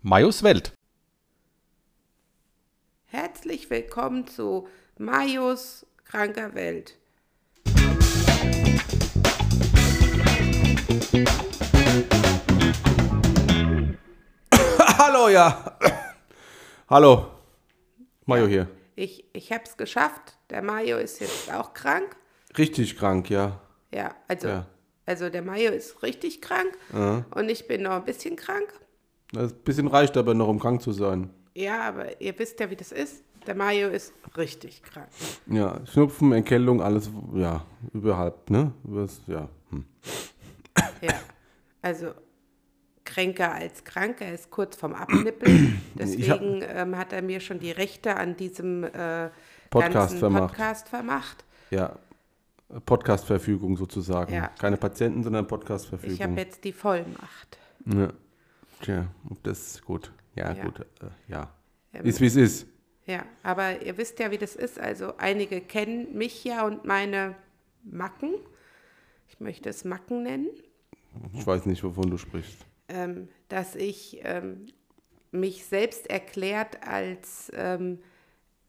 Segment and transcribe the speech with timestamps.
[0.00, 0.72] Majos Welt.
[3.06, 6.96] Herzlich willkommen zu Majos kranker Welt.
[14.98, 15.78] Hallo, ja.
[16.88, 17.26] Hallo.
[18.26, 18.68] Majo hier.
[18.94, 20.38] Ich, ich habe es geschafft.
[20.50, 22.14] Der Mayo ist jetzt auch krank.
[22.56, 23.60] Richtig krank, ja.
[23.92, 24.66] Ja, also, Ja.
[25.08, 26.72] Also der Mayo ist richtig krank
[27.34, 28.68] und ich bin noch ein bisschen krank.
[29.32, 31.30] Das bisschen reicht aber noch, um krank zu sein.
[31.54, 33.24] Ja, aber ihr wisst ja, wie das ist.
[33.46, 35.08] Der Mayo ist richtig krank.
[35.46, 38.72] Ja, Schnupfen, Erkältung, alles, ja, überhalb, ne?
[38.84, 39.48] Übers, ja.
[39.70, 39.84] Hm.
[41.00, 41.14] Ja,
[41.82, 42.08] also
[43.04, 44.20] kränker als krank.
[44.20, 45.80] Er ist kurz vorm Abnippeln.
[45.98, 49.30] Ich hab- Deswegen ähm, hat er mir schon die Rechte an diesem äh,
[49.70, 50.48] Podcast ganzen vermacht.
[50.54, 51.44] Podcast vermacht.
[51.70, 51.98] Ja.
[52.84, 54.34] Podcast-Verfügung sozusagen.
[54.34, 54.48] Ja.
[54.58, 56.36] Keine Patienten, sondern Ich habe Podcast-Verfügung.
[56.36, 57.58] jetzt die Vollmacht.
[57.86, 58.12] Ja.
[58.82, 59.06] Tja,
[59.42, 60.12] das ist gut.
[60.34, 60.64] Ja, Ja.
[60.64, 60.80] gut.
[60.80, 60.84] Äh,
[61.28, 61.50] ja.
[61.94, 62.66] Ähm, Ist wie es ist.
[63.06, 64.78] Ja, aber ihr wisst ja, wie das ist.
[64.78, 67.34] Also einige kennen mich ja und meine
[67.82, 68.34] Macken.
[69.28, 70.48] Ich möchte es Macken nennen.
[71.32, 72.58] Ich weiß nicht, wovon du sprichst.
[72.88, 74.66] Ähm, dass ich ähm,
[75.30, 77.98] mich selbst erklärt als ähm,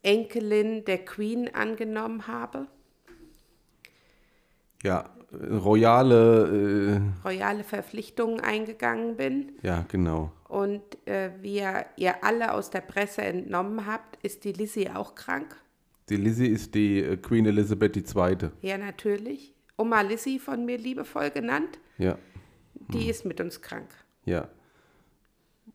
[0.04, 2.68] Enkelin der Queen angenommen habe.
[4.84, 9.52] Ja, äh, royale, Royale Verpflichtungen eingegangen bin.
[9.62, 10.32] ja, genau.
[10.48, 15.14] Und äh, wie ihr, ihr alle aus der Presse entnommen habt, ist die Lizzie auch
[15.14, 15.56] krank.
[16.10, 18.50] Die Lizzie ist die äh, Queen Elizabeth II.
[18.62, 19.54] Ja, natürlich.
[19.78, 21.80] Oma Lizzie von mir liebevoll genannt.
[22.00, 22.18] Ja,
[22.92, 23.90] Die ist mit uns krank.
[24.26, 24.48] ja.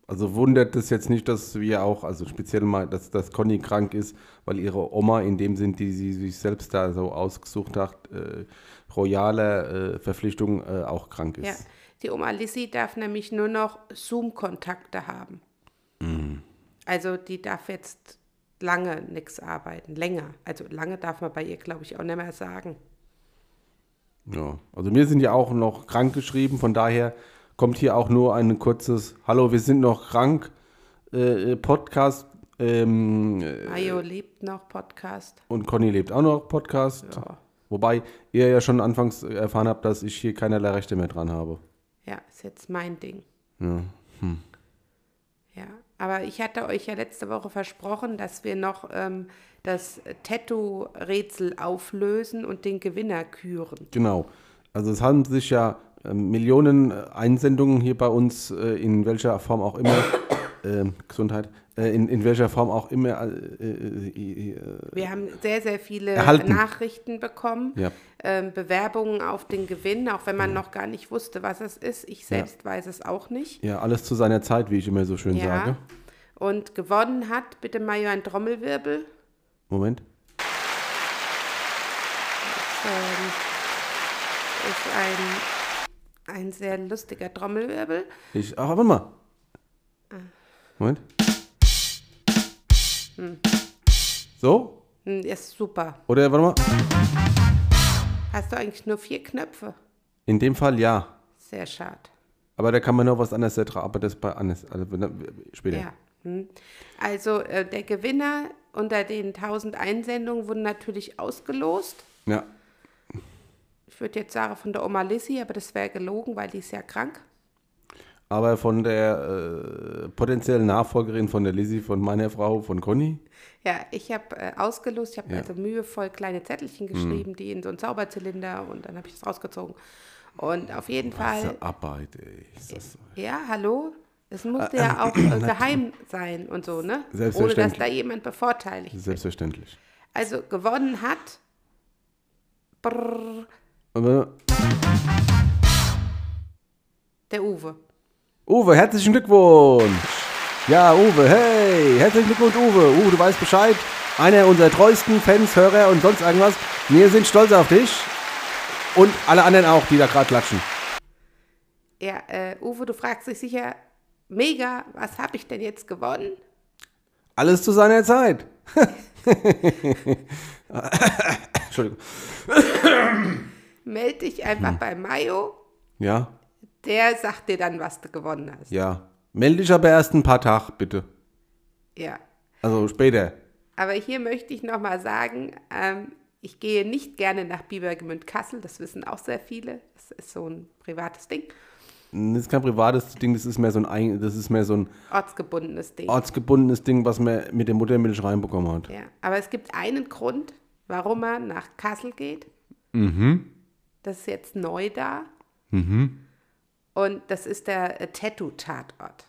[0.06, 3.94] Also wundert es jetzt nicht, dass wir auch, also speziell mal, dass, dass Conny krank
[3.94, 8.10] ist, weil ihre Oma in dem Sinn, die sie sich selbst da so ausgesucht hat,
[8.12, 8.44] äh,
[8.94, 11.46] royale äh, Verpflichtung äh, auch krank ist.
[11.46, 11.54] Ja,
[12.02, 15.40] die Oma Lizzie darf nämlich nur noch Zoom-Kontakte haben.
[16.84, 18.18] Also die darf jetzt
[18.60, 20.34] lange nichts arbeiten, länger.
[20.44, 22.76] Also lange darf man bei ihr, glaube ich, auch nicht mehr sagen.
[24.26, 27.14] Ja, also wir sind ja auch noch krank geschrieben, von daher
[27.56, 30.50] kommt hier auch nur ein kurzes Hallo, wir sind noch krank
[31.12, 32.26] äh, äh, Podcast
[32.58, 35.42] ähm, äh, Mayo lebt noch Podcast.
[35.48, 37.06] und Conny lebt auch noch Podcast.
[37.16, 37.38] Ja.
[37.68, 41.58] Wobei ihr ja schon anfangs erfahren habt, dass ich hier keinerlei Rechte mehr dran habe.
[42.06, 43.22] Ja, ist jetzt mein Ding.
[43.58, 43.80] Ja.
[45.56, 45.66] Ja,
[45.98, 49.26] aber ich hatte euch ja letzte Woche versprochen, dass wir noch ähm,
[49.62, 53.86] das Tattoo-Rätsel auflösen und den Gewinner küren.
[53.90, 54.26] Genau.
[54.72, 55.78] Also es haben sich ja
[56.12, 60.04] Millionen äh, Einsendungen hier bei uns, äh, in welcher Form auch immer,
[60.64, 64.56] ähm, Gesundheit, äh, in, in welcher Form auch immer äh, äh, äh,
[64.92, 66.48] Wir haben sehr, sehr viele Erhalten.
[66.54, 67.90] Nachrichten bekommen, Ja.
[68.22, 72.08] ähm, Bewerbungen auf den Gewinn, auch wenn man noch gar nicht wusste, was es ist.
[72.08, 73.64] Ich selbst weiß es auch nicht.
[73.64, 75.44] Ja, alles zu seiner Zeit, wie ich immer so schön Ja.
[75.44, 75.76] sage.
[76.36, 79.04] Und gewonnen hat, bitte Mario ein Trommelwirbel.
[79.70, 80.02] Moment.
[82.86, 83.30] Ähm,
[84.68, 85.63] ist ein,
[86.26, 88.04] ein sehr lustiger Trommelwirbel.
[88.32, 89.12] Ich, ach, warte mal.
[90.78, 91.00] Moment.
[94.40, 94.82] So?
[95.04, 96.00] Hm, Ist super.
[96.08, 96.54] Oder warte mal.
[98.32, 99.74] Hast du eigentlich nur vier Knöpfe?
[100.26, 101.16] In dem Fall ja.
[101.38, 101.98] Sehr schade.
[102.56, 104.64] Aber da kann man noch was anderes drauf, aber das bei anders.
[104.70, 104.86] Also,
[105.52, 105.78] später.
[105.78, 105.92] Ja.
[106.22, 106.48] Hm.
[106.98, 112.02] Also äh, der Gewinner unter den 1000 Einsendungen wurde natürlich ausgelost.
[112.26, 112.44] Ja.
[113.94, 116.72] Ich würde jetzt sagen von der Oma Lissy, aber das wäre gelogen, weil die ist
[116.72, 117.20] ja krank.
[118.28, 123.20] Aber von der äh, potenziellen Nachfolgerin von der Lizzie, von meiner Frau, von Conny.
[123.62, 125.40] Ja, ich habe äh, ausgelost, ich habe Ja.
[125.40, 129.26] also mühevoll kleine Zettelchen geschrieben, die in so einen Zauberzylinder und dann habe ich das
[129.26, 129.76] rausgezogen.
[130.38, 132.46] Und auf jeden Fall, Diese Arbeit, ey.
[132.74, 133.92] Das, ja, hallo,
[134.30, 137.04] es musste ja auch äh, geheim sein und so, ne?
[137.34, 139.04] Ohne dass da jemand bevorteiligt wird.
[139.04, 139.78] selbstverständlich.
[140.12, 141.38] Also gewonnen hat
[142.82, 143.46] brrr,
[143.96, 144.26] Aber,
[147.30, 147.76] der Uwe.
[148.44, 149.86] Uwe, herzlichen Glückwunsch!
[150.66, 152.90] Ja, Uwe, hey, herzlichen Glückwunsch, Uwe.
[152.90, 153.76] Uwe, du weißt Bescheid.
[154.18, 156.54] Einer unserer treuesten Fans, Hörer und sonst irgendwas.
[156.88, 157.88] Wir sind stolz auf dich.
[158.96, 160.60] Und alle anderen auch, die da gerade klatschen.
[162.00, 163.76] Ja, äh, Uwe, du fragst dich sicher,
[164.28, 166.32] mega, was habe ich denn jetzt gewonnen?
[167.36, 168.44] Alles zu seiner Zeit.
[171.66, 171.98] Entschuldigung.
[173.84, 174.78] Meld dich einfach Hm.
[174.78, 175.54] bei Mayo,
[175.98, 176.28] Ja,
[176.84, 178.70] der sagt dir dann, was du gewonnen hast.
[178.70, 179.08] ja.
[179.36, 181.02] Melde dich aber erst ein paar Tage, bitte.
[181.98, 182.20] Ja.
[182.62, 183.32] Also später.
[183.74, 188.78] Aber hier möchte ich nochmal sagen, ähm, ich gehe nicht gerne nach Biebergemünd Kassel, das
[188.78, 189.80] wissen auch sehr viele.
[189.96, 191.42] Das ist so ein privates Ding.
[192.12, 194.74] Das ist kein privates Ding, das ist mehr so ein, Ein- das ist mehr so
[194.76, 196.08] ein Ortsgebundenes Ding.
[196.08, 198.88] ortsgebundenes Ding, was man mit der Muttermilch reinbekommen hat.
[198.88, 200.54] Ja, aber es gibt einen Grund,
[200.86, 202.46] warum man nach Kassel geht.
[202.92, 203.50] Mhm.
[204.04, 205.24] Das ist jetzt neu da.
[205.72, 209.24] Und das ist der äh, Tattoo-Tatort.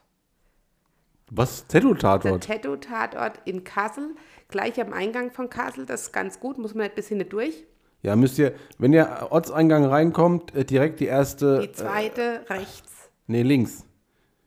[1.31, 1.65] Was?
[1.67, 2.43] Der Tattoo-Tatort?
[2.43, 4.09] Tattoo-Tatort in Kassel,
[4.49, 5.87] gleich am Eingang von Kassel.
[5.87, 7.63] Das ist ganz gut, muss man ein bisschen nicht durch.
[8.03, 11.61] Ja, müsst ihr, wenn ihr Ortseingang reinkommt, äh, direkt die erste.
[11.61, 13.09] Die zweite rechts.
[13.25, 13.83] Nee, links.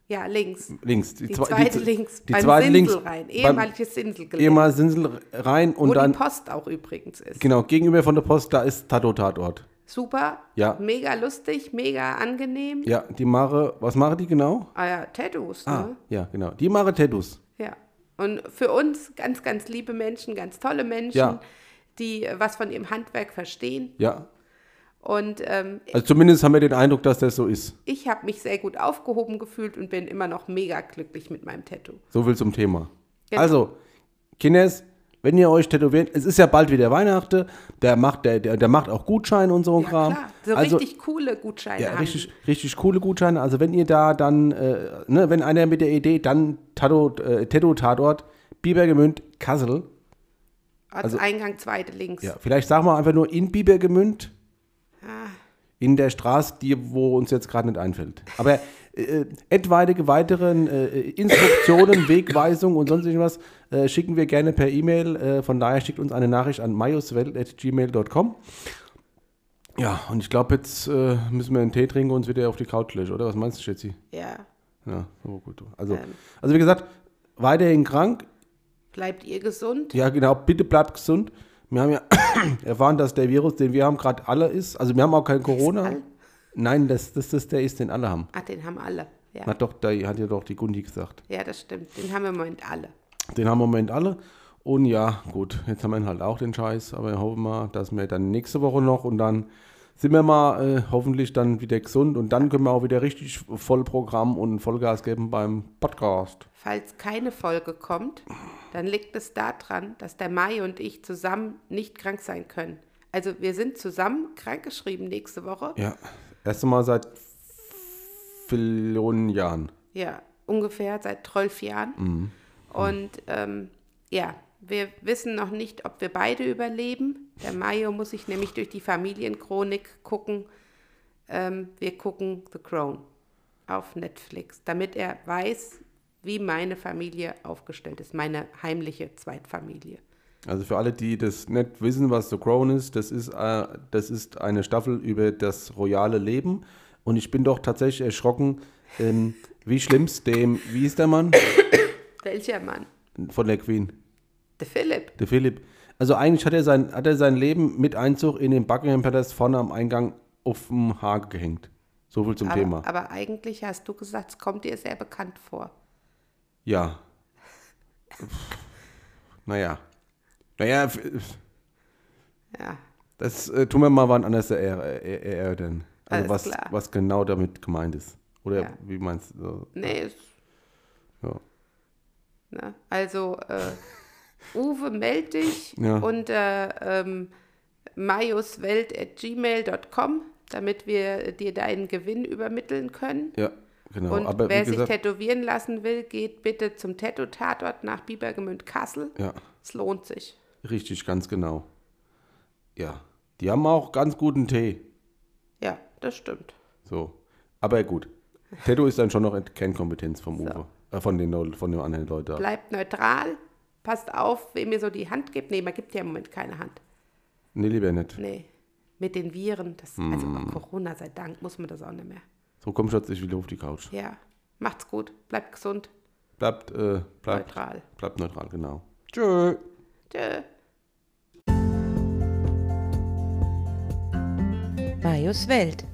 [0.06, 0.72] Ja, links.
[0.82, 1.14] Links.
[1.16, 2.22] Die, zwe- zweite die, links.
[2.24, 3.04] Die beim zweite Sinsel links.
[3.04, 3.28] rein.
[3.28, 4.38] Ehemaliges Sinselgelände.
[4.44, 7.40] ehemals Sinsel rein und Wo dann, die Post auch übrigens ist.
[7.40, 9.64] genau, gegenüber von der Post, da ist Tattoo-Tatort.
[9.90, 10.38] Super.
[10.54, 10.76] Ja.
[10.78, 12.82] Mega lustig, mega angenehm.
[12.84, 14.68] Ja, die mache, was mache die genau?
[14.74, 15.96] Ah ja, Tattoos, Ah, ne?
[16.10, 16.50] ja, genau.
[16.50, 17.40] Die mache Tattoos.
[17.56, 17.74] Ja.
[18.18, 21.40] Und für uns ganz, ganz liebe Menschen, ganz tolle Menschen, Ja.
[21.98, 23.94] die äh, was von ihrem Handwerk verstehen.
[23.96, 24.26] Ja.
[25.00, 27.74] Und ähm, Also zumindest haben wir den Eindruck, dass das so ist.
[27.86, 31.64] ich habe mich sehr gut aufgehoben gefühlt und bin immer noch mega glücklich mit meinem
[31.64, 31.94] Tattoo.
[32.10, 32.90] So viel zum Thema.
[33.30, 33.40] Genau.
[33.40, 33.76] Also,
[34.38, 34.84] Kines,
[35.22, 37.46] wenn ihr euch tätowiert, es ist ja bald wieder Weihnachten,
[37.82, 40.12] der macht, der, der, der macht auch Gutscheine und so ein Ja, Kram.
[40.14, 40.28] klar.
[40.44, 43.40] So also, richtig coole Gutscheine ja, richtig, richtig coole Gutscheine.
[43.40, 44.76] Also wenn ihr da dann, äh,
[45.06, 48.24] ne, wenn einer mit der Idee, dann Tattoo, äh, Tattoo-Tatort,
[48.62, 49.82] Bibergemünd, Kassel.
[50.94, 52.22] Ortseingang, zweite links.
[52.22, 54.30] also Ja, vielleicht sagen wir einfach nur in Bibergemünd.
[55.78, 58.22] In der Straße, die, wo uns jetzt gerade nicht einfällt.
[58.36, 58.58] Aber
[58.92, 63.38] äh, etwaige weiteren äh, Instruktionen, Wegweisungen und sonst irgendwas
[63.70, 65.16] äh, schicken wir gerne per E-Mail.
[65.16, 68.34] Äh, von daher schickt uns eine Nachricht an majuswelt.gmail.com.
[69.78, 72.56] Ja, und ich glaube, jetzt äh, müssen wir einen Tee trinken und uns wieder auf
[72.56, 73.26] die Couch legen, oder?
[73.26, 73.94] Was meinst du, Schätzi?
[74.12, 74.38] Ja.
[74.84, 75.62] Ja, so gut.
[75.76, 76.00] Also, Ähm.
[76.40, 76.84] also wie gesagt,
[77.36, 78.24] weiterhin krank.
[78.92, 79.94] Bleibt ihr gesund?
[79.94, 81.30] Ja, genau, bitte bleibt gesund.
[81.70, 82.02] Wir haben ja
[82.64, 84.76] erfahren, dass der Virus, den wir haben, gerade alle ist.
[84.76, 85.96] Also wir haben auch kein Corona.
[86.54, 88.28] Nein, das, das ist der ist, den alle haben.
[88.32, 89.06] Ach, den haben alle.
[89.34, 89.46] Ja.
[89.46, 91.22] Hat doch, da hat ja doch die Gundi gesagt.
[91.28, 91.88] ja, das stimmt.
[91.96, 92.88] Den haben wir im Moment alle.
[93.36, 94.16] Den haben wir im Moment alle.
[94.64, 97.92] Und ja, gut, jetzt haben wir halt auch den Scheiß, aber wir hoffen mal, dass
[97.92, 99.46] wir dann nächste Woche noch und dann
[99.98, 103.38] sind wir mal äh, hoffentlich dann wieder gesund und dann können wir auch wieder richtig
[103.38, 106.46] Vollprogramm und Vollgas geben beim Podcast.
[106.52, 108.22] Falls keine Folge kommt,
[108.72, 112.78] dann liegt es daran, dass der Mai und ich zusammen nicht krank sein können.
[113.10, 115.74] Also wir sind zusammen krankgeschrieben nächste Woche.
[115.76, 115.96] Ja,
[116.44, 117.08] erste Mal seit
[118.50, 119.72] Millionen Jahren.
[119.94, 122.30] Ja, ungefähr seit 12 Jahren.
[122.72, 123.70] Und ähm,
[124.10, 127.30] ja, wir wissen noch nicht, ob wir beide überleben.
[127.42, 130.46] Der Mayo muss sich nämlich durch die Familienchronik gucken.
[131.28, 132.98] Ähm, wir gucken The Crown
[133.66, 135.80] auf Netflix, damit er weiß,
[136.22, 139.98] wie meine Familie aufgestellt ist, meine heimliche Zweitfamilie.
[140.46, 144.10] Also für alle, die das nicht wissen, was The Crown ist, das ist, äh, das
[144.10, 146.64] ist eine Staffel über das royale Leben.
[147.04, 148.60] Und ich bin doch tatsächlich erschrocken,
[148.98, 149.34] ähm,
[149.64, 151.30] wie schlimm's dem, wie ist der Mann
[152.22, 152.86] Welcher Mann?
[153.30, 153.92] von der Queen?
[154.60, 155.16] Der Philipp.
[155.18, 155.64] Der Philipp.
[155.98, 159.32] Also eigentlich hat er sein, hat er sein Leben mit Einzug in den Buckingham Palace
[159.32, 160.14] vorne am Eingang
[160.44, 161.70] auf dem Haken gehängt.
[162.08, 162.78] So viel zum Thema.
[162.78, 165.70] Aber, aber eigentlich hast du gesagt, es kommt dir sehr bekannt vor.
[166.64, 166.98] Ja.
[169.46, 169.78] Naja.
[170.58, 170.88] Naja,
[172.58, 172.76] Ja,
[173.18, 175.84] das äh, tun wir mal wann anders er- er- erörtern.
[176.06, 176.66] Also Alles was, klar.
[176.70, 178.16] was genau damit gemeint ist.
[178.44, 178.70] Oder Ja.
[178.82, 179.66] wie meinst du?
[179.74, 180.14] nee, es
[181.22, 181.38] Ja.
[182.50, 182.74] Ne?
[182.88, 183.72] Also, äh,
[184.54, 185.98] Uwe, meld dich Ja.
[185.98, 187.28] unter ähm,
[187.96, 193.32] majuswelt.gmail.com, damit wir dir deinen Gewinn übermitteln können.
[193.36, 193.50] ja,
[193.92, 194.14] genau.
[194.16, 198.64] Und Aber wer wie sich gesagt, tätowieren lassen will, geht bitte zum Tattoo-Tatort nach Biebergemünd
[198.66, 199.10] Kassel.
[199.18, 200.38] ja, Es lohnt sich.
[200.68, 201.64] richtig, ganz genau.
[202.76, 203.00] Ja,
[203.40, 204.80] die haben auch ganz guten Tee.
[205.62, 206.54] Ja, das stimmt.
[206.84, 207.12] So.
[207.60, 208.08] Aber gut.
[208.64, 210.64] Tattoo ist dann schon noch Kernkompetenz vom Uwe.
[210.90, 212.36] Äh, von, den, von den anderen Leuten.
[212.36, 213.36] Bleibt neutral
[213.88, 215.50] passt auf, wem ihr so die Hand gibt.
[215.50, 216.82] Nee, man gibt ja im Moment keine Hand.
[217.54, 218.18] Nee, lieber nicht.
[218.18, 218.44] Nee.
[218.98, 220.36] Mit den Viren, das, also mm.
[220.36, 222.20] also Corona sei Dank, muss man das auch nicht mehr.
[222.58, 223.90] So, komm, Schatz, ich wieder auf die Couch.
[223.90, 224.18] Ja.
[224.58, 225.10] Macht's gut.
[225.30, 225.88] Bleibt gesund.
[226.36, 227.82] Bleibt, äh, bleibt neutral.
[227.96, 228.82] Bleibt neutral, genau.
[229.10, 229.56] Tschö.
[230.10, 230.42] Tschö.
[235.02, 235.86] Marius Welt.